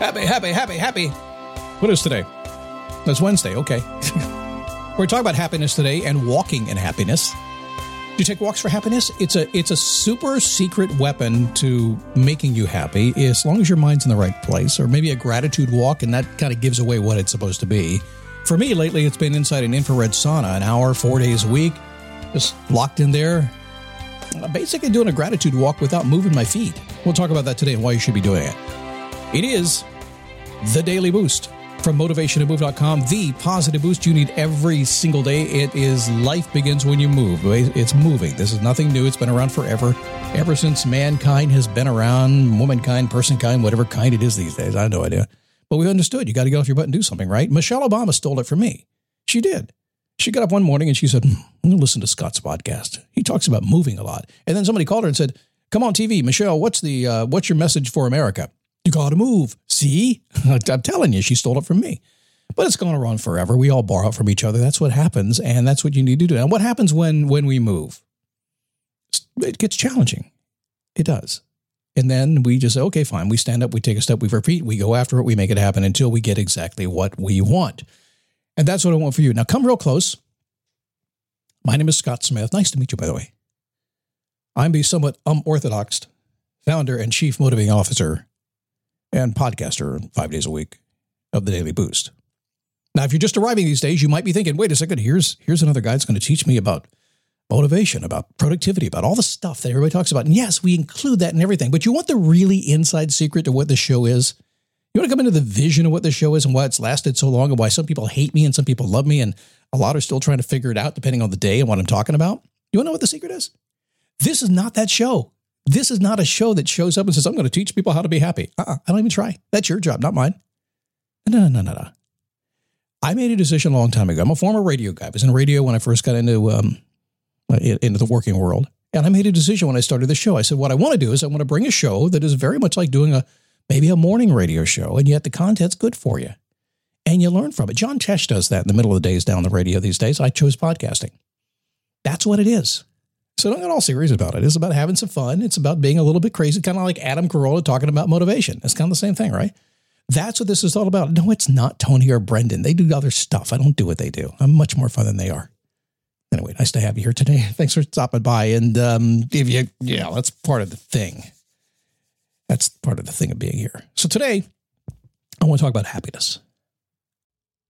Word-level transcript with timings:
Happy, 0.00 0.24
happy, 0.24 0.48
happy, 0.48 0.78
happy. 0.78 1.08
What 1.80 1.90
is 1.90 2.00
today? 2.00 2.24
It's 3.04 3.20
Wednesday. 3.20 3.54
Okay. 3.54 3.80
We're 4.98 5.04
talking 5.04 5.20
about 5.20 5.34
happiness 5.34 5.74
today 5.74 6.06
and 6.06 6.26
walking 6.26 6.68
in 6.68 6.78
happiness. 6.78 7.30
Do 7.32 8.14
you 8.16 8.24
take 8.24 8.40
walks 8.40 8.62
for 8.62 8.70
happiness? 8.70 9.10
It's 9.20 9.36
a 9.36 9.54
it's 9.54 9.70
a 9.70 9.76
super 9.76 10.40
secret 10.40 10.90
weapon 10.98 11.52
to 11.56 11.98
making 12.16 12.54
you 12.54 12.64
happy 12.64 13.12
as 13.26 13.44
long 13.44 13.60
as 13.60 13.68
your 13.68 13.76
mind's 13.76 14.06
in 14.06 14.08
the 14.08 14.16
right 14.16 14.42
place, 14.42 14.80
or 14.80 14.88
maybe 14.88 15.10
a 15.10 15.14
gratitude 15.14 15.70
walk, 15.70 16.02
and 16.02 16.14
that 16.14 16.38
kind 16.38 16.50
of 16.50 16.62
gives 16.62 16.78
away 16.78 16.98
what 16.98 17.18
it's 17.18 17.30
supposed 17.30 17.60
to 17.60 17.66
be. 17.66 18.00
For 18.46 18.56
me, 18.56 18.72
lately, 18.72 19.04
it's 19.04 19.18
been 19.18 19.34
inside 19.34 19.64
an 19.64 19.74
infrared 19.74 20.12
sauna, 20.12 20.56
an 20.56 20.62
hour, 20.62 20.94
four 20.94 21.18
days 21.18 21.44
a 21.44 21.48
week, 21.48 21.74
just 22.32 22.54
locked 22.70 23.00
in 23.00 23.10
there, 23.10 23.50
basically 24.50 24.88
doing 24.88 25.08
a 25.08 25.12
gratitude 25.12 25.54
walk 25.54 25.82
without 25.82 26.06
moving 26.06 26.34
my 26.34 26.44
feet. 26.44 26.80
We'll 27.04 27.12
talk 27.12 27.28
about 27.28 27.44
that 27.44 27.58
today 27.58 27.74
and 27.74 27.82
why 27.82 27.92
you 27.92 27.98
should 27.98 28.14
be 28.14 28.22
doing 28.22 28.44
it. 28.44 28.79
It 29.32 29.44
is 29.44 29.84
the 30.74 30.82
Daily 30.82 31.12
Boost 31.12 31.50
from 31.84 31.96
motivationtomove.com, 31.96 33.02
the 33.08 33.32
positive 33.34 33.80
boost 33.80 34.04
you 34.04 34.12
need 34.12 34.30
every 34.30 34.84
single 34.84 35.22
day. 35.22 35.42
It 35.42 35.72
is 35.74 36.10
life 36.10 36.52
begins 36.52 36.84
when 36.84 36.98
you 36.98 37.08
move. 37.08 37.40
It's 37.44 37.94
moving. 37.94 38.34
This 38.34 38.52
is 38.52 38.60
nothing 38.60 38.92
new. 38.92 39.06
It's 39.06 39.16
been 39.16 39.28
around 39.28 39.52
forever. 39.52 39.94
Ever 40.34 40.56
since 40.56 40.84
mankind 40.84 41.52
has 41.52 41.68
been 41.68 41.86
around, 41.86 42.58
womankind, 42.58 43.10
personkind, 43.10 43.62
whatever 43.62 43.84
kind 43.84 44.14
it 44.14 44.22
is 44.22 44.36
these 44.36 44.56
days. 44.56 44.74
I 44.74 44.82
have 44.82 44.90
no 44.90 45.04
idea. 45.04 45.28
But 45.68 45.76
we 45.76 45.88
understood 45.88 46.26
you 46.26 46.34
got 46.34 46.44
to 46.44 46.50
get 46.50 46.56
off 46.56 46.66
your 46.66 46.74
butt 46.74 46.86
and 46.86 46.92
do 46.92 47.02
something, 47.02 47.28
right? 47.28 47.48
Michelle 47.48 47.88
Obama 47.88 48.12
stole 48.12 48.40
it 48.40 48.48
from 48.48 48.58
me. 48.58 48.86
She 49.28 49.40
did. 49.40 49.72
She 50.18 50.32
got 50.32 50.42
up 50.42 50.50
one 50.50 50.64
morning 50.64 50.88
and 50.88 50.96
she 50.96 51.06
said, 51.06 51.24
hmm, 51.24 51.34
I'm 51.62 51.70
going 51.70 51.76
to 51.76 51.80
listen 51.80 52.00
to 52.00 52.08
Scott's 52.08 52.40
podcast. 52.40 52.98
He 53.12 53.22
talks 53.22 53.46
about 53.46 53.62
moving 53.62 53.96
a 53.96 54.02
lot. 54.02 54.28
And 54.48 54.56
then 54.56 54.64
somebody 54.64 54.84
called 54.84 55.04
her 55.04 55.08
and 55.08 55.16
said, 55.16 55.38
Come 55.70 55.84
on 55.84 55.94
TV, 55.94 56.24
Michelle, 56.24 56.58
what's 56.58 56.80
the 56.80 57.06
uh, 57.06 57.26
what's 57.26 57.48
your 57.48 57.56
message 57.56 57.92
for 57.92 58.08
America? 58.08 58.50
You 58.84 58.92
got 58.92 59.10
to 59.10 59.16
move. 59.16 59.56
See? 59.68 60.22
I'm 60.44 60.82
telling 60.82 61.12
you, 61.12 61.22
she 61.22 61.34
stole 61.34 61.58
it 61.58 61.64
from 61.64 61.80
me. 61.80 62.00
But 62.56 62.66
it's 62.66 62.76
gone 62.76 62.94
around 62.94 63.20
forever. 63.20 63.56
We 63.56 63.70
all 63.70 63.82
borrow 63.82 64.10
from 64.10 64.28
each 64.28 64.42
other. 64.42 64.58
That's 64.58 64.80
what 64.80 64.90
happens, 64.90 65.38
and 65.38 65.66
that's 65.66 65.84
what 65.84 65.94
you 65.94 66.02
need 66.02 66.18
to 66.18 66.26
do. 66.26 66.36
And 66.36 66.50
what 66.50 66.60
happens 66.60 66.92
when 66.92 67.28
when 67.28 67.46
we 67.46 67.58
move? 67.58 68.02
It 69.40 69.58
gets 69.58 69.76
challenging. 69.76 70.30
It 70.96 71.04
does. 71.04 71.42
And 71.96 72.10
then 72.10 72.42
we 72.42 72.58
just 72.58 72.74
say, 72.74 72.80
okay, 72.80 73.04
fine. 73.04 73.28
We 73.28 73.36
stand 73.36 73.62
up, 73.62 73.72
we 73.72 73.80
take 73.80 73.98
a 73.98 74.00
step, 74.00 74.20
we 74.20 74.28
repeat, 74.28 74.64
we 74.64 74.76
go 74.76 74.94
after 74.94 75.18
it, 75.18 75.24
we 75.24 75.36
make 75.36 75.50
it 75.50 75.58
happen 75.58 75.84
until 75.84 76.10
we 76.10 76.20
get 76.20 76.38
exactly 76.38 76.86
what 76.86 77.18
we 77.18 77.40
want. 77.40 77.84
And 78.56 78.66
that's 78.66 78.84
what 78.84 78.94
I 78.94 78.96
want 78.96 79.14
for 79.14 79.22
you. 79.22 79.32
Now, 79.32 79.44
come 79.44 79.66
real 79.66 79.76
close. 79.76 80.16
My 81.64 81.76
name 81.76 81.88
is 81.88 81.98
Scott 81.98 82.22
Smith. 82.22 82.52
Nice 82.52 82.70
to 82.72 82.78
meet 82.78 82.92
you, 82.92 82.96
by 82.96 83.06
the 83.06 83.14
way. 83.14 83.32
I'm 84.56 84.72
the 84.72 84.82
somewhat 84.82 85.18
unorthodox 85.26 86.00
founder 86.64 86.96
and 86.96 87.12
chief 87.12 87.40
motivating 87.40 87.70
officer 87.70 88.26
and 89.12 89.34
podcaster 89.34 90.12
five 90.14 90.30
days 90.30 90.46
a 90.46 90.50
week 90.50 90.78
of 91.32 91.44
the 91.44 91.52
Daily 91.52 91.72
Boost. 91.72 92.10
Now, 92.94 93.04
if 93.04 93.12
you're 93.12 93.20
just 93.20 93.36
arriving 93.36 93.66
these 93.66 93.80
days, 93.80 94.02
you 94.02 94.08
might 94.08 94.24
be 94.24 94.32
thinking, 94.32 94.56
wait 94.56 94.72
a 94.72 94.76
second, 94.76 94.98
here's, 94.98 95.36
here's 95.40 95.62
another 95.62 95.80
guy 95.80 95.92
that's 95.92 96.04
going 96.04 96.18
to 96.18 96.26
teach 96.26 96.46
me 96.46 96.56
about 96.56 96.86
motivation, 97.48 98.04
about 98.04 98.36
productivity, 98.36 98.86
about 98.86 99.04
all 99.04 99.14
the 99.14 99.22
stuff 99.22 99.60
that 99.60 99.70
everybody 99.70 99.90
talks 99.90 100.10
about. 100.10 100.24
And 100.24 100.34
yes, 100.34 100.62
we 100.62 100.74
include 100.74 101.20
that 101.20 101.34
in 101.34 101.40
everything, 101.40 101.70
but 101.70 101.84
you 101.84 101.92
want 101.92 102.06
the 102.06 102.16
really 102.16 102.58
inside 102.58 103.12
secret 103.12 103.44
to 103.44 103.52
what 103.52 103.68
the 103.68 103.76
show 103.76 104.06
is? 104.06 104.34
You 104.94 105.00
want 105.00 105.10
to 105.10 105.16
come 105.16 105.20
into 105.24 105.30
the 105.30 105.40
vision 105.40 105.86
of 105.86 105.92
what 105.92 106.02
the 106.02 106.10
show 106.10 106.34
is 106.34 106.44
and 106.44 106.54
why 106.54 106.64
it's 106.64 106.80
lasted 106.80 107.16
so 107.16 107.28
long 107.28 107.50
and 107.50 107.58
why 107.58 107.68
some 107.68 107.86
people 107.86 108.06
hate 108.06 108.34
me 108.34 108.44
and 108.44 108.54
some 108.54 108.64
people 108.64 108.88
love 108.88 109.06
me 109.06 109.20
and 109.20 109.34
a 109.72 109.76
lot 109.76 109.94
are 109.96 110.00
still 110.00 110.18
trying 110.18 110.38
to 110.38 110.42
figure 110.42 110.72
it 110.72 110.78
out 110.78 110.96
depending 110.96 111.22
on 111.22 111.30
the 111.30 111.36
day 111.36 111.60
and 111.60 111.68
what 111.68 111.78
I'm 111.78 111.86
talking 111.86 112.16
about? 112.16 112.42
You 112.72 112.78
want 112.78 112.86
to 112.86 112.88
know 112.88 112.92
what 112.92 113.00
the 113.00 113.06
secret 113.06 113.30
is? 113.30 113.50
This 114.18 114.42
is 114.42 114.50
not 114.50 114.74
that 114.74 114.90
show. 114.90 115.32
This 115.66 115.90
is 115.90 116.00
not 116.00 116.18
a 116.18 116.24
show 116.24 116.54
that 116.54 116.68
shows 116.68 116.98
up 116.98 117.06
and 117.06 117.14
says, 117.14 117.26
I'm 117.26 117.34
going 117.34 117.44
to 117.44 117.50
teach 117.50 117.74
people 117.74 117.92
how 117.92 118.02
to 118.02 118.08
be 118.08 118.18
happy. 118.18 118.50
Uh-uh, 118.58 118.76
I 118.86 118.90
don't 118.90 118.98
even 118.98 119.10
try. 119.10 119.36
That's 119.52 119.68
your 119.68 119.78
job, 119.78 120.00
not 120.00 120.14
mine. 120.14 120.34
No, 121.28 121.40
no, 121.40 121.48
no, 121.48 121.60
no, 121.60 121.72
no. 121.72 121.88
I 123.02 123.14
made 123.14 123.30
a 123.30 123.36
decision 123.36 123.72
a 123.72 123.78
long 123.78 123.90
time 123.90 124.10
ago. 124.10 124.22
I'm 124.22 124.30
a 124.30 124.36
former 124.36 124.62
radio 124.62 124.92
guy. 124.92 125.06
I 125.06 125.10
was 125.10 125.22
in 125.22 125.32
radio 125.32 125.62
when 125.62 125.74
I 125.74 125.78
first 125.78 126.04
got 126.04 126.16
into 126.16 126.50
um, 126.50 126.78
into 127.48 127.98
the 127.98 128.04
working 128.04 128.38
world. 128.38 128.68
And 128.92 129.06
I 129.06 129.08
made 129.08 129.26
a 129.26 129.32
decision 129.32 129.68
when 129.68 129.76
I 129.76 129.80
started 129.80 130.06
the 130.06 130.14
show. 130.14 130.36
I 130.36 130.42
said, 130.42 130.58
what 130.58 130.72
I 130.72 130.74
want 130.74 130.92
to 130.92 130.98
do 130.98 131.12
is 131.12 131.22
I 131.22 131.28
want 131.28 131.38
to 131.38 131.44
bring 131.44 131.66
a 131.66 131.70
show 131.70 132.08
that 132.08 132.24
is 132.24 132.34
very 132.34 132.58
much 132.58 132.76
like 132.76 132.90
doing 132.90 133.14
a 133.14 133.24
maybe 133.68 133.88
a 133.88 133.96
morning 133.96 134.32
radio 134.32 134.64
show, 134.64 134.96
and 134.96 135.08
yet 135.08 135.22
the 135.22 135.30
content's 135.30 135.76
good 135.76 135.94
for 135.94 136.18
you. 136.18 136.30
And 137.06 137.22
you 137.22 137.30
learn 137.30 137.52
from 137.52 137.70
it. 137.70 137.76
John 137.76 137.98
Tesh 137.98 138.26
does 138.26 138.48
that 138.48 138.62
in 138.62 138.68
the 138.68 138.74
middle 138.74 138.94
of 138.94 139.00
the 139.00 139.08
days 139.08 139.24
down 139.24 139.42
the 139.42 139.48
radio 139.48 139.80
these 139.80 139.98
days. 139.98 140.20
I 140.20 140.28
chose 140.28 140.56
podcasting. 140.56 141.12
That's 142.04 142.26
what 142.26 142.40
it 142.40 142.46
is. 142.46 142.84
So 143.40 143.50
don't 143.50 143.60
get 143.60 143.70
all 143.70 143.80
serious 143.80 144.10
about 144.10 144.34
it. 144.34 144.44
It's 144.44 144.56
about 144.56 144.74
having 144.74 144.96
some 144.96 145.08
fun. 145.08 145.40
It's 145.40 145.56
about 145.56 145.80
being 145.80 145.98
a 145.98 146.02
little 146.02 146.20
bit 146.20 146.34
crazy, 146.34 146.60
kind 146.60 146.76
of 146.76 146.84
like 146.84 146.98
Adam 146.98 147.26
Carolla 147.26 147.64
talking 147.64 147.88
about 147.88 148.08
motivation. 148.08 148.60
It's 148.62 148.74
kind 148.74 148.86
of 148.88 148.90
the 148.90 148.96
same 148.96 149.14
thing, 149.14 149.32
right? 149.32 149.52
That's 150.10 150.40
what 150.40 150.46
this 150.46 150.62
is 150.62 150.76
all 150.76 150.86
about. 150.86 151.12
No, 151.12 151.30
it's 151.30 151.48
not 151.48 151.78
Tony 151.78 152.10
or 152.10 152.18
Brendan. 152.18 152.62
They 152.62 152.74
do 152.74 152.94
other 152.94 153.10
stuff. 153.10 153.52
I 153.52 153.56
don't 153.56 153.76
do 153.76 153.86
what 153.86 153.96
they 153.96 154.10
do. 154.10 154.30
I'm 154.40 154.52
much 154.54 154.76
more 154.76 154.90
fun 154.90 155.06
than 155.06 155.16
they 155.16 155.30
are. 155.30 155.50
Anyway, 156.32 156.54
nice 156.58 156.72
to 156.72 156.80
have 156.80 156.98
you 156.98 157.04
here 157.04 157.12
today. 157.12 157.38
Thanks 157.52 157.74
for 157.74 157.82
stopping 157.82 158.22
by. 158.22 158.46
And 158.46 158.76
um, 158.76 159.22
if 159.32 159.48
you, 159.48 159.68
yeah, 159.80 160.10
that's 160.12 160.30
part 160.30 160.60
of 160.60 160.70
the 160.70 160.76
thing. 160.76 161.22
That's 162.48 162.68
part 162.68 162.98
of 162.98 163.06
the 163.06 163.12
thing 163.12 163.30
of 163.30 163.38
being 163.38 163.56
here. 163.56 163.84
So 163.94 164.08
today, 164.08 164.44
I 165.40 165.44
want 165.46 165.60
to 165.60 165.64
talk 165.64 165.70
about 165.70 165.86
happiness. 165.86 166.40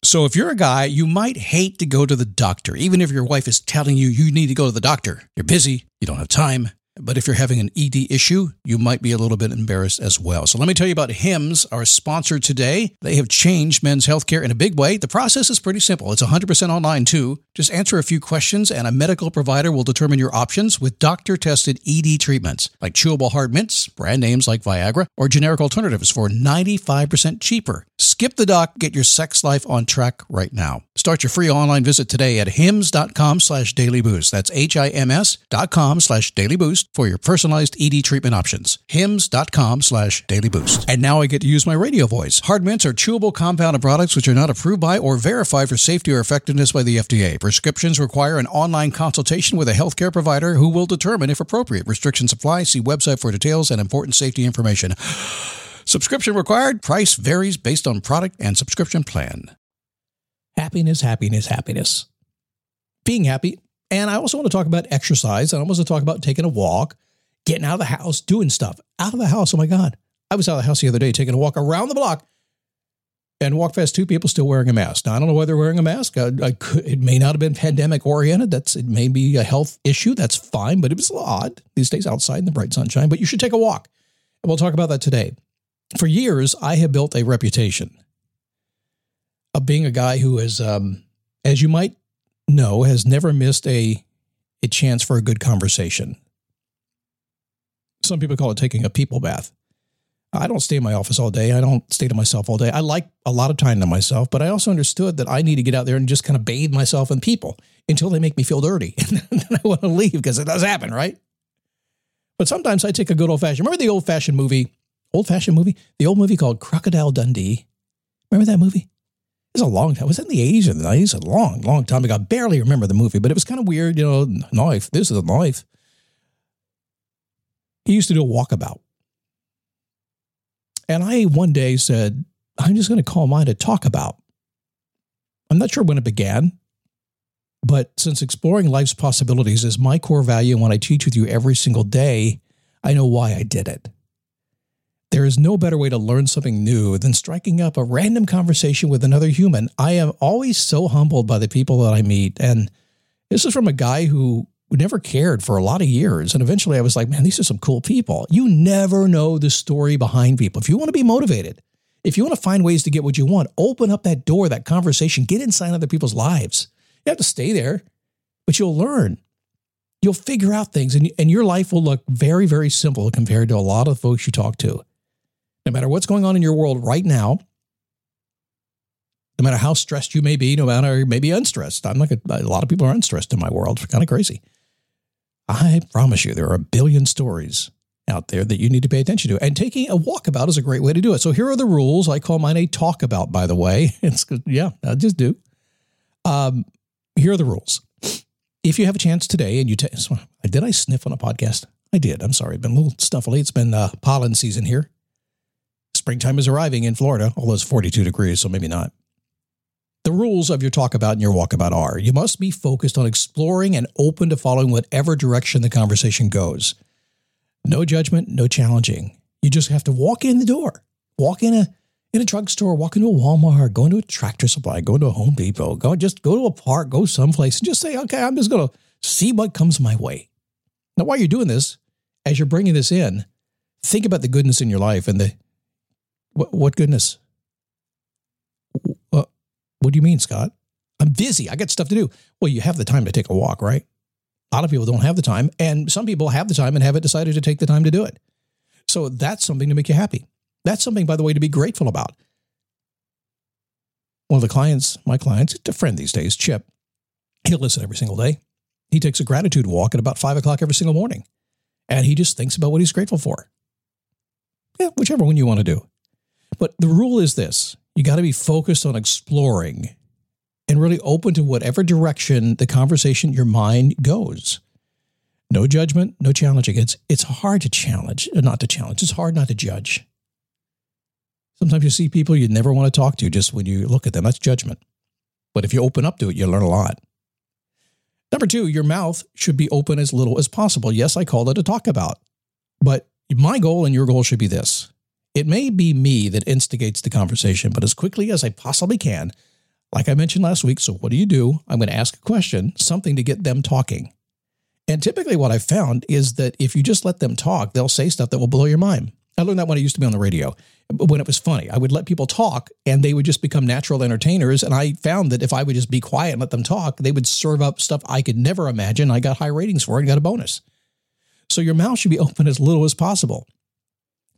So 0.02 0.24
if 0.24 0.34
you're 0.34 0.50
a 0.50 0.56
guy, 0.56 0.84
you 0.86 1.06
might 1.06 1.36
hate 1.36 1.78
to 1.78 1.86
go 1.86 2.06
to 2.06 2.16
the 2.16 2.24
doctor, 2.24 2.74
even 2.74 3.02
if 3.02 3.10
your 3.10 3.24
wife 3.24 3.46
is 3.46 3.60
telling 3.60 3.98
you 3.98 4.08
you 4.08 4.32
need 4.32 4.46
to 4.46 4.54
go 4.54 4.64
to 4.64 4.72
the 4.72 4.80
doctor. 4.80 5.24
You're 5.36 5.44
busy, 5.44 5.84
you 6.00 6.06
don't 6.06 6.16
have 6.16 6.28
time, 6.28 6.70
but 7.00 7.16
if 7.16 7.26
you're 7.26 7.36
having 7.36 7.60
an 7.60 7.70
ED 7.76 8.10
issue, 8.10 8.48
you 8.64 8.78
might 8.78 9.02
be 9.02 9.12
a 9.12 9.18
little 9.18 9.36
bit 9.36 9.52
embarrassed 9.52 10.00
as 10.00 10.18
well. 10.18 10.46
So 10.46 10.58
let 10.58 10.68
me 10.68 10.74
tell 10.74 10.86
you 10.86 10.92
about 10.92 11.10
HIMS, 11.10 11.66
our 11.66 11.84
sponsor 11.84 12.38
today. 12.38 12.96
They 13.00 13.16
have 13.16 13.28
changed 13.28 13.82
men's 13.82 14.06
healthcare 14.06 14.42
in 14.42 14.50
a 14.50 14.54
big 14.54 14.78
way. 14.78 14.96
The 14.96 15.08
process 15.08 15.50
is 15.50 15.60
pretty 15.60 15.80
simple. 15.80 16.12
It's 16.12 16.22
100% 16.22 16.68
online 16.68 17.04
too. 17.04 17.40
Just 17.54 17.72
answer 17.72 17.98
a 17.98 18.02
few 18.02 18.20
questions 18.20 18.70
and 18.70 18.86
a 18.86 18.92
medical 18.92 19.30
provider 19.30 19.70
will 19.70 19.84
determine 19.84 20.18
your 20.18 20.34
options 20.34 20.80
with 20.80 20.98
doctor-tested 20.98 21.80
ED 21.86 22.20
treatments 22.20 22.70
like 22.80 22.94
chewable 22.94 23.32
hard 23.32 23.54
mints, 23.54 23.88
brand 23.88 24.20
names 24.20 24.48
like 24.48 24.62
Viagra, 24.62 25.06
or 25.16 25.28
generic 25.28 25.60
alternatives 25.60 26.10
for 26.10 26.28
95% 26.28 27.40
cheaper. 27.40 27.84
Skip 27.98 28.36
the 28.36 28.46
doc, 28.46 28.78
get 28.78 28.94
your 28.94 29.04
sex 29.04 29.44
life 29.44 29.68
on 29.68 29.86
track 29.86 30.22
right 30.28 30.52
now. 30.52 30.82
Start 30.96 31.22
your 31.22 31.30
free 31.30 31.50
online 31.50 31.84
visit 31.84 32.08
today 32.08 32.38
at 32.38 32.48
hims.com 32.48 33.40
slash 33.40 33.74
dailyboost. 33.74 34.30
That's 34.30 34.50
H-I-M-S 34.52 35.38
dot 35.48 35.70
com 35.70 36.00
slash 36.00 36.32
dailyboost 36.34 36.79
for 36.94 37.06
your 37.06 37.18
personalized 37.18 37.76
ED 37.80 38.04
treatment 38.04 38.34
options. 38.34 38.78
hims.com 38.88 39.82
slash 39.82 40.26
Daily 40.26 40.48
Boost. 40.48 40.88
And 40.88 41.00
now 41.00 41.20
I 41.20 41.26
get 41.26 41.42
to 41.42 41.48
use 41.48 41.66
my 41.66 41.74
radio 41.74 42.06
voice. 42.06 42.40
Hard 42.40 42.64
mints 42.64 42.86
are 42.86 42.92
chewable 42.92 43.32
compounded 43.32 43.82
products 43.82 44.16
which 44.16 44.28
are 44.28 44.34
not 44.34 44.50
approved 44.50 44.80
by 44.80 44.98
or 44.98 45.16
verified 45.16 45.68
for 45.68 45.76
safety 45.76 46.12
or 46.12 46.20
effectiveness 46.20 46.72
by 46.72 46.82
the 46.82 46.96
FDA. 46.96 47.40
Prescriptions 47.40 48.00
require 48.00 48.38
an 48.38 48.46
online 48.46 48.90
consultation 48.90 49.58
with 49.58 49.68
a 49.68 49.72
healthcare 49.72 50.12
provider 50.12 50.54
who 50.54 50.68
will 50.68 50.86
determine 50.86 51.30
if 51.30 51.40
appropriate. 51.40 51.86
Restrictions 51.86 52.32
apply. 52.32 52.64
See 52.64 52.80
website 52.80 53.20
for 53.20 53.30
details 53.30 53.70
and 53.70 53.80
important 53.80 54.14
safety 54.14 54.44
information. 54.44 54.94
Subscription 55.84 56.34
required. 56.34 56.82
Price 56.82 57.14
varies 57.14 57.56
based 57.56 57.86
on 57.86 58.00
product 58.00 58.36
and 58.38 58.56
subscription 58.56 59.02
plan. 59.02 59.56
Happiness, 60.56 61.00
happiness, 61.00 61.46
happiness. 61.46 62.06
Being 63.04 63.24
happy. 63.24 63.58
And 63.90 64.08
I 64.08 64.16
also 64.16 64.36
want 64.38 64.50
to 64.50 64.56
talk 64.56 64.66
about 64.66 64.86
exercise. 64.90 65.52
And 65.52 65.62
I 65.62 65.66
also 65.66 65.82
talk 65.82 66.02
about 66.02 66.22
taking 66.22 66.44
a 66.44 66.48
walk, 66.48 66.96
getting 67.44 67.64
out 67.64 67.74
of 67.74 67.78
the 67.80 67.84
house, 67.86 68.20
doing 68.20 68.50
stuff. 68.50 68.78
Out 68.98 69.12
of 69.12 69.18
the 69.18 69.26
house. 69.26 69.52
Oh 69.52 69.56
my 69.56 69.66
God. 69.66 69.96
I 70.30 70.36
was 70.36 70.48
out 70.48 70.58
of 70.58 70.62
the 70.62 70.66
house 70.66 70.80
the 70.80 70.88
other 70.88 70.98
day 70.98 71.12
taking 71.12 71.34
a 71.34 71.38
walk 71.38 71.56
around 71.56 71.88
the 71.88 71.94
block 71.94 72.24
and 73.40 73.56
walk 73.56 73.74
past 73.74 73.94
two 73.94 74.06
people 74.06 74.28
still 74.28 74.46
wearing 74.46 74.68
a 74.68 74.72
mask. 74.72 75.06
Now, 75.06 75.14
I 75.14 75.18
don't 75.18 75.26
know 75.26 75.34
why 75.34 75.46
they're 75.46 75.56
wearing 75.56 75.78
a 75.78 75.82
mask. 75.82 76.16
I, 76.18 76.30
I 76.42 76.52
could, 76.52 76.86
it 76.86 77.00
may 77.00 77.18
not 77.18 77.32
have 77.32 77.40
been 77.40 77.54
pandemic 77.54 78.06
oriented. 78.06 78.50
That's 78.50 78.76
it 78.76 78.86
may 78.86 79.08
be 79.08 79.36
a 79.36 79.42
health 79.42 79.78
issue. 79.82 80.14
That's 80.14 80.36
fine, 80.36 80.80
but 80.80 80.92
it 80.92 80.96
was 80.96 81.10
a 81.10 81.14
little 81.14 81.26
odd 81.26 81.62
these 81.74 81.90
days 81.90 82.06
outside 82.06 82.38
in 82.38 82.44
the 82.44 82.52
bright 82.52 82.72
sunshine. 82.72 83.08
But 83.08 83.18
you 83.18 83.26
should 83.26 83.40
take 83.40 83.52
a 83.52 83.58
walk. 83.58 83.88
And 84.42 84.48
we'll 84.48 84.56
talk 84.56 84.74
about 84.74 84.90
that 84.90 85.00
today. 85.00 85.32
For 85.98 86.06
years, 86.06 86.54
I 86.62 86.76
have 86.76 86.92
built 86.92 87.16
a 87.16 87.24
reputation 87.24 87.96
of 89.54 89.66
being 89.66 89.84
a 89.84 89.90
guy 89.90 90.18
who 90.18 90.38
is, 90.38 90.60
um, 90.60 91.02
as 91.44 91.60
you 91.60 91.68
might 91.68 91.96
know, 92.50 92.82
has 92.82 93.06
never 93.06 93.32
missed 93.32 93.66
a 93.66 94.04
a 94.62 94.68
chance 94.68 95.02
for 95.02 95.16
a 95.16 95.22
good 95.22 95.40
conversation. 95.40 96.16
Some 98.02 98.20
people 98.20 98.36
call 98.36 98.50
it 98.50 98.58
taking 98.58 98.84
a 98.84 98.90
people 98.90 99.20
bath. 99.20 99.52
I 100.32 100.46
don't 100.46 100.60
stay 100.60 100.76
in 100.76 100.82
my 100.82 100.94
office 100.94 101.18
all 101.18 101.30
day. 101.30 101.52
I 101.52 101.60
don't 101.60 101.90
stay 101.92 102.06
to 102.06 102.14
myself 102.14 102.48
all 102.48 102.56
day. 102.56 102.70
I 102.70 102.80
like 102.80 103.08
a 103.26 103.32
lot 103.32 103.50
of 103.50 103.56
time 103.56 103.80
to 103.80 103.86
myself, 103.86 104.30
but 104.30 104.42
I 104.42 104.48
also 104.48 104.70
understood 104.70 105.16
that 105.16 105.28
I 105.28 105.42
need 105.42 105.56
to 105.56 105.62
get 105.62 105.74
out 105.74 105.86
there 105.86 105.96
and 105.96 106.08
just 106.08 106.22
kind 106.22 106.36
of 106.36 106.44
bathe 106.44 106.72
myself 106.72 107.10
in 107.10 107.20
people 107.20 107.58
until 107.88 108.10
they 108.10 108.20
make 108.20 108.36
me 108.36 108.44
feel 108.44 108.60
dirty. 108.60 108.94
and 109.10 109.22
then 109.30 109.58
I 109.64 109.66
want 109.66 109.80
to 109.80 109.88
leave 109.88 110.12
because 110.12 110.38
it 110.38 110.46
does 110.46 110.62
happen, 110.62 110.94
right? 110.94 111.18
But 112.38 112.48
sometimes 112.48 112.84
I 112.84 112.92
take 112.92 113.10
a 113.10 113.14
good 113.14 113.28
old 113.28 113.40
fashioned. 113.40 113.66
Remember 113.66 113.82
the 113.82 113.88
old 113.88 114.06
fashioned 114.06 114.36
movie, 114.36 114.72
old 115.12 115.26
fashioned 115.26 115.56
movie, 115.56 115.76
the 115.98 116.06
old 116.06 116.16
movie 116.16 116.36
called 116.36 116.60
Crocodile 116.60 117.10
Dundee. 117.10 117.66
Remember 118.30 118.50
that 118.50 118.58
movie? 118.58 118.88
It 119.52 119.60
was 119.60 119.62
a 119.62 119.70
long 119.70 119.94
time. 119.96 120.06
Was 120.06 120.20
in 120.20 120.28
the 120.28 120.60
80s 120.60 120.68
or 120.68 120.74
the 120.74 120.84
90s? 120.84 121.14
A 121.14 121.28
long, 121.28 121.60
long 121.62 121.84
time 121.84 122.04
ago. 122.04 122.14
I 122.14 122.18
barely 122.18 122.60
remember 122.60 122.86
the 122.86 122.94
movie, 122.94 123.18
but 123.18 123.32
it 123.32 123.34
was 123.34 123.44
kind 123.44 123.58
of 123.58 123.66
weird. 123.66 123.98
You 123.98 124.04
know, 124.04 124.38
knife. 124.52 124.90
This 124.92 125.10
is 125.10 125.16
a 125.16 125.22
knife. 125.22 125.64
He 127.84 127.94
used 127.94 128.08
to 128.08 128.14
do 128.14 128.22
a 128.22 128.26
walkabout 128.26 128.78
And 130.88 131.02
I 131.02 131.24
one 131.24 131.52
day 131.52 131.76
said, 131.76 132.24
I'm 132.58 132.76
just 132.76 132.88
going 132.88 133.02
to 133.02 133.10
call 133.10 133.26
mine 133.26 133.48
a 133.48 133.54
talk 133.54 133.84
about. 133.84 134.16
I'm 135.50 135.58
not 135.58 135.72
sure 135.72 135.82
when 135.82 135.98
it 135.98 136.04
began, 136.04 136.52
but 137.66 137.92
since 137.98 138.22
exploring 138.22 138.68
life's 138.68 138.94
possibilities 138.94 139.64
is 139.64 139.78
my 139.78 139.98
core 139.98 140.22
value 140.22 140.54
and 140.54 140.62
what 140.62 140.70
I 140.70 140.76
teach 140.76 141.04
with 141.04 141.16
you 141.16 141.26
every 141.26 141.56
single 141.56 141.82
day, 141.82 142.40
I 142.84 142.94
know 142.94 143.06
why 143.06 143.34
I 143.34 143.42
did 143.42 143.66
it. 143.66 143.88
There 145.10 145.24
is 145.24 145.38
no 145.38 145.56
better 145.56 145.76
way 145.76 145.88
to 145.88 145.98
learn 145.98 146.28
something 146.28 146.62
new 146.62 146.96
than 146.96 147.14
striking 147.14 147.60
up 147.60 147.76
a 147.76 147.82
random 147.82 148.26
conversation 148.26 148.88
with 148.88 149.02
another 149.02 149.26
human. 149.28 149.68
I 149.76 149.92
am 149.92 150.12
always 150.20 150.56
so 150.56 150.86
humbled 150.86 151.26
by 151.26 151.38
the 151.38 151.48
people 151.48 151.82
that 151.82 151.92
I 151.92 152.02
meet. 152.02 152.40
And 152.40 152.70
this 153.28 153.44
is 153.44 153.52
from 153.52 153.66
a 153.66 153.72
guy 153.72 154.04
who 154.04 154.46
never 154.70 155.00
cared 155.00 155.42
for 155.42 155.56
a 155.56 155.64
lot 155.64 155.82
of 155.82 155.88
years. 155.88 156.32
And 156.32 156.42
eventually 156.42 156.78
I 156.78 156.82
was 156.82 156.94
like, 156.94 157.08
man, 157.08 157.24
these 157.24 157.40
are 157.40 157.44
some 157.44 157.58
cool 157.58 157.80
people. 157.80 158.24
You 158.30 158.48
never 158.48 159.08
know 159.08 159.36
the 159.36 159.50
story 159.50 159.96
behind 159.96 160.38
people. 160.38 160.62
If 160.62 160.68
you 160.68 160.76
want 160.76 160.88
to 160.88 160.92
be 160.92 161.02
motivated, 161.02 161.60
if 162.04 162.16
you 162.16 162.24
want 162.24 162.36
to 162.36 162.40
find 162.40 162.64
ways 162.64 162.84
to 162.84 162.90
get 162.90 163.02
what 163.02 163.18
you 163.18 163.26
want, 163.26 163.48
open 163.58 163.90
up 163.90 164.04
that 164.04 164.24
door, 164.24 164.48
that 164.48 164.64
conversation, 164.64 165.24
get 165.24 165.42
inside 165.42 165.74
other 165.74 165.88
people's 165.88 166.14
lives. 166.14 166.68
You 167.04 167.10
have 167.10 167.18
to 167.18 167.24
stay 167.24 167.52
there, 167.52 167.82
but 168.46 168.60
you'll 168.60 168.76
learn. 168.76 169.20
You'll 170.02 170.14
figure 170.14 170.54
out 170.54 170.72
things, 170.72 170.94
and, 170.94 171.10
and 171.18 171.30
your 171.30 171.44
life 171.44 171.72
will 171.72 171.82
look 171.82 172.02
very, 172.08 172.46
very 172.46 172.70
simple 172.70 173.10
compared 173.10 173.48
to 173.50 173.56
a 173.56 173.58
lot 173.58 173.86
of 173.86 173.98
folks 173.98 174.26
you 174.26 174.32
talk 174.32 174.56
to. 174.58 174.82
No 175.66 175.72
matter 175.72 175.88
what's 175.88 176.06
going 176.06 176.24
on 176.24 176.36
in 176.36 176.42
your 176.42 176.54
world 176.54 176.84
right 176.84 177.04
now, 177.04 177.38
no 179.38 179.44
matter 179.44 179.56
how 179.56 179.74
stressed 179.74 180.14
you 180.14 180.22
may 180.22 180.36
be, 180.36 180.54
no 180.56 180.66
matter 180.66 181.06
maybe 181.06 181.30
unstressed. 181.30 181.86
I'm 181.86 181.98
like 181.98 182.10
a, 182.10 182.20
a 182.28 182.42
lot 182.42 182.62
of 182.62 182.68
people 182.68 182.86
are 182.86 182.94
unstressed 182.94 183.32
in 183.32 183.38
my 183.38 183.48
world. 183.50 183.78
It's 183.78 183.86
kind 183.86 184.02
of 184.02 184.08
crazy. 184.08 184.42
I 185.48 185.80
promise 185.92 186.24
you, 186.24 186.34
there 186.34 186.48
are 186.48 186.54
a 186.54 186.58
billion 186.58 187.06
stories 187.06 187.70
out 188.06 188.28
there 188.28 188.44
that 188.44 188.60
you 188.60 188.68
need 188.68 188.82
to 188.82 188.88
pay 188.88 189.00
attention 189.00 189.30
to. 189.30 189.42
And 189.42 189.56
taking 189.56 189.88
a 189.88 189.96
walkabout 189.96 190.48
is 190.48 190.58
a 190.58 190.62
great 190.62 190.82
way 190.82 190.92
to 190.92 191.00
do 191.00 191.14
it. 191.14 191.20
So 191.20 191.32
here 191.32 191.48
are 191.48 191.56
the 191.56 191.64
rules. 191.64 192.08
I 192.08 192.18
call 192.18 192.38
mine 192.38 192.56
a 192.56 192.66
talk 192.66 193.02
about, 193.02 193.32
by 193.32 193.46
the 193.46 193.56
way. 193.56 193.96
It's. 194.02 194.26
Yeah, 194.46 194.70
I 194.84 194.94
just 194.94 195.16
do. 195.16 195.36
Um, 196.24 196.64
here 197.16 197.32
are 197.32 197.36
the 197.36 197.44
rules. 197.44 197.80
If 198.62 198.78
you 198.78 198.86
have 198.86 198.96
a 198.96 198.98
chance 198.98 199.26
today 199.26 199.58
and 199.60 199.70
you 199.70 199.76
take, 199.76 199.92
did 200.42 200.62
I 200.62 200.70
sniff 200.70 201.06
on 201.06 201.12
a 201.12 201.16
podcast? 201.16 201.64
I 201.94 201.98
did. 201.98 202.22
I'm 202.22 202.32
sorry. 202.32 202.56
It's 202.56 202.62
been 202.62 202.72
a 202.72 202.74
little 202.74 202.92
stuffily. 202.98 203.40
It's 203.40 203.50
been 203.50 203.72
uh, 203.72 203.90
pollen 204.02 204.34
season 204.34 204.66
here. 204.66 204.90
Springtime 206.00 206.38
is 206.38 206.48
arriving 206.48 206.84
in 206.84 206.94
Florida, 206.94 207.30
although 207.36 207.52
it's 207.52 207.62
42 207.62 208.04
degrees, 208.04 208.40
so 208.40 208.48
maybe 208.48 208.68
not. 208.68 208.90
The 210.04 210.12
rules 210.12 210.48
of 210.48 210.62
your 210.62 210.70
talk 210.70 210.94
about 210.94 211.12
and 211.12 211.20
your 211.20 211.34
walkabout 211.34 211.72
are 211.72 211.98
you 211.98 212.14
must 212.14 212.40
be 212.40 212.50
focused 212.50 212.96
on 212.96 213.04
exploring 213.04 213.76
and 213.76 213.86
open 213.98 214.30
to 214.30 214.36
following 214.38 214.70
whatever 214.70 215.14
direction 215.14 215.60
the 215.60 215.68
conversation 215.68 216.30
goes. 216.30 216.74
No 217.66 217.84
judgment, 217.84 218.28
no 218.28 218.48
challenging. 218.48 219.14
You 219.42 219.50
just 219.50 219.68
have 219.68 219.84
to 219.84 219.92
walk 219.92 220.24
in 220.24 220.38
the 220.38 220.46
door, 220.46 220.82
walk 221.18 221.42
in 221.42 221.52
a 221.52 221.66
in 222.14 222.22
a 222.22 222.24
drugstore, 222.24 222.74
walk 222.74 222.96
into 222.96 223.08
a 223.08 223.12
Walmart, 223.12 223.74
go 223.74 223.84
into 223.84 223.98
a 223.98 224.02
tractor 224.02 224.48
supply, 224.48 224.80
go 224.80 224.94
into 224.94 225.06
a 225.06 225.10
Home 225.10 225.34
Depot, 225.34 225.76
go 225.76 225.94
just 225.94 226.22
go 226.22 226.34
to 226.34 226.46
a 226.46 226.50
park, 226.50 226.88
go 226.88 227.04
someplace 227.04 227.58
and 227.58 227.66
just 227.66 227.82
say, 227.82 227.98
okay, 227.98 228.22
I'm 228.22 228.36
just 228.36 228.50
gonna 228.50 228.70
see 229.02 229.32
what 229.32 229.52
comes 229.52 229.78
my 229.78 229.96
way. 229.96 230.30
Now, 230.96 231.04
while 231.04 231.18
you're 231.18 231.28
doing 231.28 231.48
this, 231.48 231.76
as 232.24 232.38
you're 232.38 232.46
bringing 232.46 232.72
this 232.72 232.90
in, 232.90 233.26
think 233.82 234.06
about 234.06 234.22
the 234.22 234.28
goodness 234.28 234.62
in 234.62 234.70
your 234.70 234.78
life 234.78 235.06
and 235.06 235.20
the 235.20 235.34
what, 236.32 236.52
what 236.52 236.76
goodness. 236.76 237.18
What, 238.82 238.96
uh, 239.12 239.24
what 239.80 239.92
do 239.92 239.96
you 239.96 240.02
mean, 240.02 240.18
Scott? 240.18 240.52
I'm 241.00 241.12
busy. 241.12 241.48
I 241.48 241.56
got 241.56 241.70
stuff 241.70 241.88
to 241.88 241.94
do. 241.94 242.10
Well, 242.40 242.50
you 242.50 242.60
have 242.60 242.76
the 242.76 242.84
time 242.84 243.06
to 243.06 243.12
take 243.12 243.30
a 243.30 243.34
walk, 243.34 243.62
right? 243.62 243.86
A 244.52 244.56
lot 244.56 244.64
of 244.64 244.70
people 244.70 244.86
don't 244.86 245.02
have 245.02 245.16
the 245.16 245.22
time, 245.22 245.50
and 245.58 245.90
some 245.90 246.06
people 246.06 246.28
have 246.28 246.48
the 246.48 246.54
time 246.54 246.74
and 246.74 246.82
haven't 246.82 247.02
decided 247.02 247.34
to 247.34 247.40
take 247.40 247.58
the 247.58 247.66
time 247.66 247.84
to 247.84 247.90
do 247.90 248.04
it. 248.04 248.18
So 248.88 249.08
that's 249.08 249.44
something 249.44 249.68
to 249.68 249.74
make 249.74 249.88
you 249.88 249.94
happy. 249.94 250.26
That's 250.64 250.82
something, 250.82 251.06
by 251.06 251.16
the 251.16 251.22
way, 251.22 251.32
to 251.32 251.40
be 251.40 251.48
grateful 251.48 251.88
about. 251.88 252.12
One 254.28 254.38
of 254.38 254.42
the 254.42 254.48
clients, 254.48 254.98
my 255.06 255.18
clients, 255.18 255.56
a 255.66 255.72
friend 255.72 255.96
these 255.96 256.12
days, 256.12 256.36
Chip, 256.36 256.66
he'll 257.44 257.58
listen 257.58 257.82
every 257.82 257.96
single 257.96 258.16
day. 258.16 258.40
He 258.90 259.00
takes 259.00 259.20
a 259.20 259.24
gratitude 259.24 259.66
walk 259.66 259.94
at 259.94 260.00
about 260.00 260.18
five 260.18 260.36
o'clock 260.36 260.62
every 260.62 260.74
single 260.74 260.94
morning, 260.94 261.24
and 261.88 262.04
he 262.04 262.14
just 262.14 262.36
thinks 262.36 262.56
about 262.56 262.72
what 262.72 262.80
he's 262.80 262.92
grateful 262.92 263.18
for. 263.18 263.50
Yeah, 264.78 264.90
whichever 264.96 265.24
one 265.24 265.36
you 265.36 265.46
want 265.46 265.58
to 265.58 265.64
do. 265.64 265.86
But 266.60 266.74
the 266.78 266.86
rule 266.86 267.18
is 267.18 267.34
this 267.34 267.76
you 267.96 268.04
got 268.04 268.16
to 268.16 268.22
be 268.22 268.30
focused 268.30 268.86
on 268.86 268.94
exploring 268.94 269.96
and 270.68 270.80
really 270.80 271.00
open 271.00 271.34
to 271.34 271.42
whatever 271.42 271.82
direction 271.82 272.54
the 272.54 272.66
conversation, 272.66 273.32
your 273.32 273.44
mind 273.44 273.96
goes. 274.00 274.60
No 275.50 275.66
judgment, 275.66 276.14
no 276.20 276.30
challenging. 276.30 276.76
It's 276.76 276.96
it's 277.08 277.24
hard 277.24 277.62
to 277.62 277.68
challenge, 277.68 278.28
uh, 278.36 278.40
not 278.40 278.60
to 278.60 278.68
challenge. 278.68 279.02
It's 279.02 279.12
hard 279.12 279.34
not 279.34 279.48
to 279.48 279.54
judge. 279.54 280.06
Sometimes 281.56 281.82
you 281.82 281.90
see 281.90 282.08
people 282.08 282.36
you 282.36 282.46
never 282.46 282.72
want 282.72 282.92
to 282.92 282.98
talk 283.00 283.16
to 283.16 283.28
just 283.28 283.52
when 283.52 283.66
you 283.66 283.86
look 283.86 284.06
at 284.06 284.12
them. 284.12 284.24
That's 284.24 284.38
judgment. 284.38 284.78
But 285.52 285.64
if 285.64 285.74
you 285.74 285.82
open 285.82 286.04
up 286.04 286.18
to 286.18 286.30
it, 286.30 286.36
you 286.36 286.46
learn 286.46 286.62
a 286.62 286.68
lot. 286.68 287.00
Number 288.30 288.46
two, 288.46 288.68
your 288.68 288.84
mouth 288.84 289.24
should 289.34 289.56
be 289.56 289.68
open 289.70 289.98
as 289.98 290.12
little 290.12 290.38
as 290.38 290.46
possible. 290.46 290.92
Yes, 290.92 291.16
I 291.16 291.24
called 291.24 291.48
it 291.48 291.58
a 291.58 291.64
talk 291.64 291.88
about, 291.88 292.18
but 292.80 293.08
my 293.34 293.58
goal 293.58 293.84
and 293.84 293.94
your 293.94 294.06
goal 294.06 294.22
should 294.22 294.38
be 294.38 294.46
this. 294.46 294.92
It 295.34 295.46
may 295.46 295.70
be 295.70 295.94
me 295.94 296.28
that 296.28 296.46
instigates 296.48 297.00
the 297.00 297.10
conversation, 297.10 297.70
but 297.72 297.84
as 297.84 297.94
quickly 297.94 298.30
as 298.30 298.42
I 298.42 298.50
possibly 298.50 298.98
can, 298.98 299.30
like 299.94 300.08
I 300.08 300.14
mentioned 300.14 300.44
last 300.44 300.64
week, 300.64 300.80
so 300.80 300.94
what 300.94 301.10
do 301.10 301.16
you 301.16 301.26
do? 301.26 301.60
I'm 301.68 301.78
going 301.78 301.88
to 301.88 301.94
ask 301.94 302.16
a 302.16 302.20
question, 302.20 302.72
something 302.76 303.16
to 303.16 303.22
get 303.22 303.44
them 303.44 303.62
talking. 303.62 304.12
And 304.88 305.02
typically, 305.02 305.36
what 305.36 305.52
I've 305.52 305.62
found 305.62 306.04
is 306.08 306.34
that 306.34 306.56
if 306.58 306.74
you 306.74 306.82
just 306.82 307.04
let 307.04 307.20
them 307.20 307.36
talk, 307.36 307.72
they'll 307.72 307.88
say 307.88 308.08
stuff 308.08 308.30
that 308.30 308.38
will 308.38 308.48
blow 308.48 308.64
your 308.64 308.78
mind. 308.78 309.12
I 309.38 309.42
learned 309.42 309.58
that 309.60 309.68
when 309.68 309.78
I 309.78 309.80
used 309.80 309.94
to 309.94 310.00
be 310.00 310.06
on 310.06 310.12
the 310.12 310.18
radio, 310.18 310.54
when 310.92 311.20
it 311.20 311.26
was 311.26 311.38
funny. 311.38 311.70
I 311.70 311.78
would 311.78 311.92
let 311.92 312.06
people 312.06 312.26
talk 312.26 312.68
and 312.84 313.02
they 313.02 313.14
would 313.14 313.24
just 313.24 313.42
become 313.42 313.66
natural 313.66 314.02
entertainers. 314.02 314.62
And 314.62 314.74
I 314.74 314.94
found 314.94 315.30
that 315.30 315.42
if 315.42 315.52
I 315.52 315.62
would 315.62 315.76
just 315.76 315.90
be 315.90 316.00
quiet 316.00 316.32
and 316.32 316.40
let 316.40 316.50
them 316.50 316.64
talk, 316.64 316.98
they 316.98 317.12
would 317.12 317.26
serve 317.26 317.62
up 317.62 317.80
stuff 317.80 318.02
I 318.06 318.22
could 318.22 318.36
never 318.36 318.68
imagine. 318.68 319.10
I 319.10 319.20
got 319.20 319.38
high 319.38 319.46
ratings 319.46 319.84
for 319.84 319.98
it 319.98 320.00
and 320.00 320.08
got 320.08 320.18
a 320.18 320.22
bonus. 320.22 320.60
So 321.48 321.60
your 321.60 321.74
mouth 321.74 321.98
should 321.98 322.10
be 322.10 322.18
open 322.18 322.48
as 322.48 322.60
little 322.60 322.84
as 322.84 322.94
possible 322.94 323.46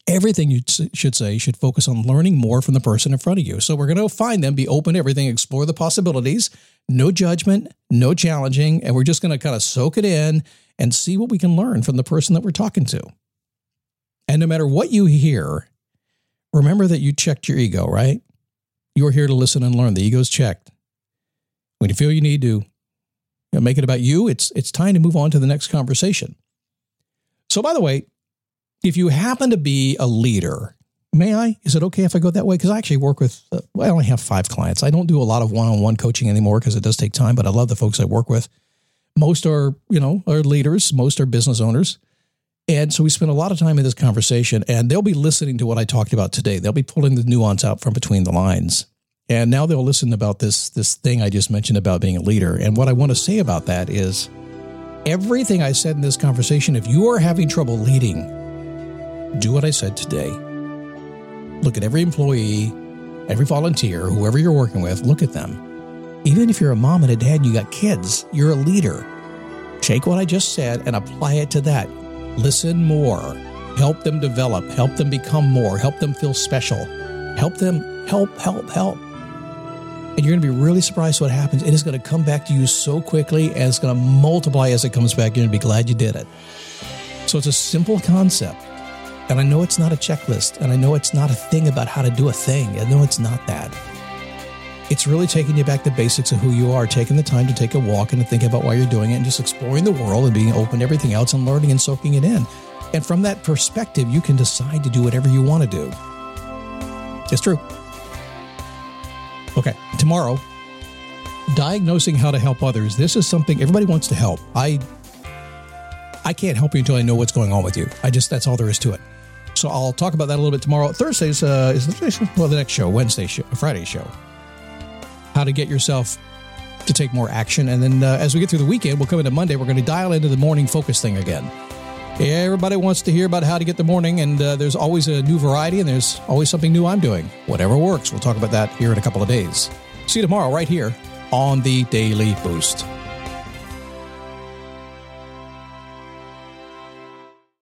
everything 0.07 0.51
you 0.51 0.61
should 0.95 1.15
say 1.15 1.39
should 1.39 1.57
focus 1.57 1.87
on 1.87 2.03
learning 2.03 2.37
more 2.37 2.61
from 2.61 2.75
the 2.75 2.81
person 2.81 3.13
in 3.13 3.19
front 3.19 3.39
of 3.39 3.47
you. 3.47 3.61
So 3.61 3.75
we're 3.75 3.87
going 3.87 3.97
to 3.97 4.09
find 4.09 4.43
them, 4.43 4.55
be 4.55 4.69
open 4.69 4.95
to 4.95 4.99
everything, 4.99 5.29
explore 5.29 5.65
the 5.65 5.75
possibilities, 5.75 6.51
no 6.89 7.13
judgment, 7.13 7.69
no 7.91 8.15
challenging, 8.15 8.83
and 8.83 8.95
we're 8.95 9.05
just 9.05 9.23
going 9.23 9.31
to 9.31 9.39
kind 9.39 9.55
of 9.55 9.63
soak 9.63 9.97
it 9.99 10.05
in 10.05 10.43
and 10.79 10.95
see 10.95 11.17
what 11.17 11.31
we 11.31 11.39
can 11.39 11.57
learn 11.57 11.83
from 11.83 11.97
the 11.97 12.05
person 12.05 12.35
that 12.35 12.43
we're 12.43 12.51
talking 12.51 12.85
to. 12.87 13.01
And 14.29 14.41
no 14.41 14.47
matter 14.47 14.67
what 14.67 14.91
you 14.91 15.07
hear, 15.07 15.69
remember 16.53 16.87
that 16.87 16.99
you 16.99 17.13
checked 17.13 17.49
your 17.49 17.59
ego, 17.59 17.87
right? 17.87 18.21
You're 18.95 19.11
here 19.11 19.27
to 19.27 19.35
listen 19.35 19.63
and 19.63 19.75
learn. 19.75 19.95
The 19.95 20.05
ego's 20.05 20.29
checked. 20.29 20.71
When 21.79 21.89
you 21.89 21.95
feel 21.95 22.13
you 22.13 22.21
need 22.21 22.43
to 22.43 22.65
make 23.53 23.79
it 23.79 23.85
about 23.85 24.01
you, 24.01 24.29
it's 24.29 24.51
it's 24.55 24.71
time 24.71 24.95
to 24.95 25.01
move 25.01 25.17
on 25.17 25.31
to 25.31 25.39
the 25.39 25.47
next 25.47 25.69
conversation. 25.69 26.37
So, 27.51 27.61
by 27.61 27.75
the 27.75 27.81
way, 27.81 28.07
if 28.83 28.97
you 28.97 29.09
happen 29.09 29.51
to 29.51 29.57
be 29.57 29.97
a 29.99 30.07
leader, 30.07 30.77
may 31.13 31.35
I? 31.35 31.57
Is 31.63 31.77
it 31.77 31.83
okay 31.85 32.05
if 32.05 32.17
I 32.17 32.19
go 32.19 32.31
that 32.31 32.47
way? 32.47 32.57
Because 32.57 32.71
I 32.71 32.79
actually 32.79 32.97
work 32.99 33.21
with, 33.21 33.43
uh, 33.53 33.61
I 33.81 33.89
only 33.89 34.07
have 34.07 34.21
five 34.21 34.49
clients. 34.49 34.83
I 34.83 34.91
don't 34.91 35.07
do 35.07 35.21
a 35.21 35.25
lot 35.25 35.43
of 35.43 35.53
one 35.53 35.69
on 35.69 35.81
one 35.81 35.97
coaching 35.97 36.29
anymore 36.29 36.59
because 36.59 36.77
it 36.77 36.83
does 36.83 36.97
take 36.97 37.13
time, 37.13 37.35
but 37.35 37.47
I 37.47 37.51
love 37.51 37.69
the 37.69 37.77
folks 37.77 38.01
I 38.01 38.05
work 38.05 38.29
with. 38.29 38.49
Most 39.17 39.47
are, 39.47 39.75
you 39.91 40.01
know, 40.01 40.23
are 40.27 40.41
leaders, 40.41 40.93
most 40.93 41.21
are 41.21 41.27
business 41.27 41.61
owners. 41.61 41.99
And 42.69 42.93
so 42.93 43.03
we 43.03 43.11
spend 43.11 43.31
a 43.31 43.35
lot 43.35 43.53
of 43.53 43.59
time 43.59 43.79
in 43.79 43.85
this 43.85 43.95
conversation, 43.95 44.65
and 44.69 44.89
they'll 44.89 45.03
be 45.03 45.15
listening 45.15 45.59
to 45.59 45.67
what 45.67 45.79
I 45.79 45.85
talked 45.85 46.13
about 46.13 46.33
today. 46.33 46.59
They'll 46.59 46.73
be 46.73 46.85
pulling 46.85 47.17
the 47.17 47.25
nuance 47.25 47.65
out 47.65 47.81
from 47.81 47.93
between 47.93 48.25
the 48.25 48.31
lines. 48.31 48.87
And 49.29 49.51
now 49.51 49.67
they'll 49.67 49.85
listen 49.85 50.13
about 50.13 50.39
this 50.39 50.69
this 50.71 50.95
thing 50.95 51.23
I 51.23 51.29
just 51.29 51.51
mentioned 51.51 51.79
about 51.79 52.01
being 52.01 52.17
a 52.17 52.21
leader. 52.21 52.57
And 52.57 52.77
what 52.77 52.89
I 52.89 52.93
want 52.93 53.11
to 53.11 53.17
say 53.17 53.39
about 53.39 53.67
that 53.67 53.91
is 53.91 54.29
everything 55.07 55.63
I 55.63 55.73
said 55.73 55.97
in 55.97 56.03
this 56.03 56.17
conversation, 56.17 56.77
if 56.77 56.87
you 56.87 57.09
are 57.09 57.19
having 57.19 57.49
trouble 57.49 57.79
leading, 57.79 58.42
do 59.39 59.53
what 59.53 59.65
I 59.65 59.71
said 59.71 59.97
today. 59.97 60.31
Look 61.63 61.77
at 61.77 61.85
every 61.85 62.03
employee, 62.03 62.73
every 63.29 63.47
volunteer, 63.47 64.03
whoever 64.03 64.39
you're 64.39 64.53
working 64.53 64.83
with, 64.83 65.03
look 65.03 65.23
at 65.23 65.33
them. 65.33 66.21
Even 66.25 66.51
if 66.51 66.61
you're 66.61 66.73
a 66.73 66.77
mom 66.77 67.03
and 67.03 67.13
a 67.13 67.17
dad 67.17 67.37
and 67.37 67.47
you 67.47 67.53
got 67.53 67.71
kids, 67.73 68.27
you're 68.33 68.53
a 68.53 68.57
leader. 68.57 69.07
Take 69.81 70.07
what 70.07 70.19
I 70.19 70.25
just 70.25 70.55
said 70.55 70.83
and 70.87 70.95
apply 70.95 71.35
it 71.35 71.51
to 71.53 71.61
that. 71.63 71.91
Listen 72.39 72.85
more. 72.85 73.35
Help 73.77 74.03
them 74.05 74.21
develop. 74.21 74.65
Help 74.71 74.95
them 74.97 75.11
become 75.11 75.51
more. 75.51 75.79
Help 75.79 75.99
them 75.99 76.15
feel 76.15 76.35
special. 76.35 76.85
Help 77.37 77.57
them 77.57 78.07
help, 78.07 78.37
help, 78.39 78.71
help. 78.71 78.97
And 78.97 80.19
you're 80.25 80.37
going 80.37 80.43
to 80.43 80.53
be 80.53 80.63
really 80.63 80.83
surprised 80.83 81.21
what 81.21 81.31
happens. 81.31 81.63
It 81.63 81.73
is 81.73 81.83
going 81.83 82.01
to 82.01 82.09
come 82.09 82.23
back 82.23 82.45
to 82.47 82.53
you 82.53 82.67
so 82.67 83.01
quickly 83.01 83.47
and 83.49 83.63
it's 83.63 83.79
going 83.79 83.95
to 83.97 84.01
multiply 84.01 84.71
as 84.71 84.85
it 84.85 84.93
comes 84.93 85.15
back. 85.15 85.37
You're 85.37 85.47
going 85.47 85.49
to 85.49 85.59
be 85.59 85.59
glad 85.59 85.89
you 85.89 85.95
did 85.95 86.17
it. 86.17 86.27
So 87.27 87.39
it's 87.39 87.47
a 87.47 87.53
simple 87.53 87.99
concept. 88.01 88.61
And 89.33 89.41
I 89.41 89.45
know 89.45 89.63
it's 89.63 89.79
not 89.79 89.93
a 89.93 89.97
checklist, 89.97 90.61
and 90.61 90.71
I 90.71 90.77
know 90.77 90.95
it's 90.95 91.15
not 91.15 91.31
a 91.31 91.35
thing 91.35 91.69
about 91.69 91.89
how 91.89 92.03
to 92.03 92.11
do 92.11 92.29
a 92.29 92.33
thing. 92.35 92.79
I 92.79 92.85
know 92.85 93.03
it's 93.03 93.19
not 93.19 93.47
that. 93.47 93.75
It's 94.91 95.07
really 95.07 95.27
taking 95.27 95.57
you 95.57 95.65
back 95.65 95.85
to 95.85 95.89
the 95.89 95.97
basics 95.97 96.33
of 96.33 96.39
who 96.41 96.51
you 96.51 96.71
are, 96.71 96.87
taking 96.87 97.17
the 97.17 97.23
time 97.23 97.47
to 97.47 97.55
take 97.55 97.73
a 97.75 97.79
walk 97.79 98.13
and 98.13 98.21
to 98.21 98.29
think 98.29 98.43
about 98.43 98.63
why 98.63 98.75
you're 98.75 98.87
doing 98.87 99.13
it, 99.13 99.15
and 99.15 99.25
just 99.25 99.41
exploring 99.41 99.85
the 99.85 99.93
world 99.93 100.27
and 100.27 100.35
being 100.35 100.53
open 100.53 100.81
to 100.81 100.85
everything 100.85 101.15
else 101.15 101.33
and 101.33 101.47
learning 101.47 101.71
and 101.71 101.81
soaking 101.81 102.13
it 102.13 102.25
in. 102.25 102.47
And 102.93 103.07
from 103.07 103.23
that 103.23 103.43
perspective, 103.43 104.07
you 104.11 104.21
can 104.21 104.37
decide 104.37 104.85
to 104.85 104.91
do 104.91 105.03
whatever 105.03 105.31
you 105.31 105.41
want 105.41 105.63
to 105.63 105.69
do. 105.71 105.91
It's 107.33 107.41
true. 107.41 107.59
Okay, 109.57 109.73
tomorrow, 109.99 110.39
diagnosing 111.55 112.17
how 112.17 112.31
to 112.33 112.39
help 112.39 112.63
others. 112.63 112.99
This 112.99 113.17
is 113.17 113.27
something 113.27 113.63
everybody 113.63 113.87
wants 113.87 114.09
to 114.09 114.15
help. 114.15 114.41
I 114.55 114.79
I 116.23 116.35
can't 116.35 116.59
help 116.59 116.75
you 116.75 116.81
until 116.81 116.97
I 116.97 117.03
know 117.03 117.15
what's 117.15 117.33
going 117.33 117.51
on 117.51 117.65
with 117.65 117.79
you. 117.79 117.89
I 118.03 118.11
just 118.11 118.29
that's 118.29 118.47
all 118.47 118.59
there 118.59 118.69
is 118.69 118.79
to 118.81 118.93
it. 118.93 119.01
So 119.63 119.69
I'll 119.69 119.93
talk 119.93 120.15
about 120.15 120.27
that 120.27 120.35
a 120.35 120.43
little 120.43 120.51
bit 120.51 120.61
tomorrow. 120.61 120.91
Thursday's 120.91 121.41
uh, 121.41 121.73
is 121.73 121.87
the, 121.87 122.29
well 122.37 122.49
the 122.49 122.57
next 122.57 122.73
show, 122.73 122.89
Wednesday 122.89 123.29
show, 123.29 123.45
Friday 123.55 123.85
show. 123.85 124.11
How 125.35 125.45
to 125.45 125.53
get 125.53 125.69
yourself 125.69 126.19
to 126.85 126.93
take 126.93 127.13
more 127.13 127.31
action, 127.31 127.69
and 127.69 127.81
then 127.81 128.03
uh, 128.03 128.17
as 128.19 128.35
we 128.35 128.41
get 128.41 128.51
through 128.51 128.59
the 128.59 128.65
weekend, 128.65 128.99
we'll 128.99 129.07
come 129.07 129.21
into 129.21 129.31
Monday. 129.31 129.55
We're 129.55 129.67
going 129.67 129.77
to 129.77 129.85
dial 129.85 130.15
into 130.15 130.27
the 130.27 130.37
morning 130.37 130.67
focus 130.67 131.01
thing 131.01 131.17
again. 131.17 131.49
Everybody 132.19 132.75
wants 132.75 133.03
to 133.03 133.13
hear 133.13 133.25
about 133.25 133.45
how 133.45 133.57
to 133.57 133.65
get 133.65 133.77
the 133.77 133.85
morning, 133.85 134.19
and 134.19 134.43
uh, 134.43 134.57
there's 134.57 134.75
always 134.75 135.07
a 135.07 135.23
new 135.23 135.39
variety, 135.39 135.79
and 135.79 135.89
there's 135.89 136.21
always 136.27 136.51
something 136.51 136.73
new 136.73 136.85
I'm 136.85 136.99
doing. 136.99 137.31
Whatever 137.47 137.77
works. 137.77 138.11
We'll 138.11 138.19
talk 138.19 138.37
about 138.37 138.51
that 138.51 138.69
here 138.71 138.91
in 138.91 138.99
a 138.99 139.03
couple 139.03 139.23
of 139.23 139.29
days. 139.29 139.71
See 140.09 140.19
you 140.19 140.23
tomorrow, 140.25 140.53
right 140.53 140.67
here 140.67 140.93
on 141.31 141.61
the 141.61 141.85
Daily 141.85 142.35
Boost. 142.43 142.85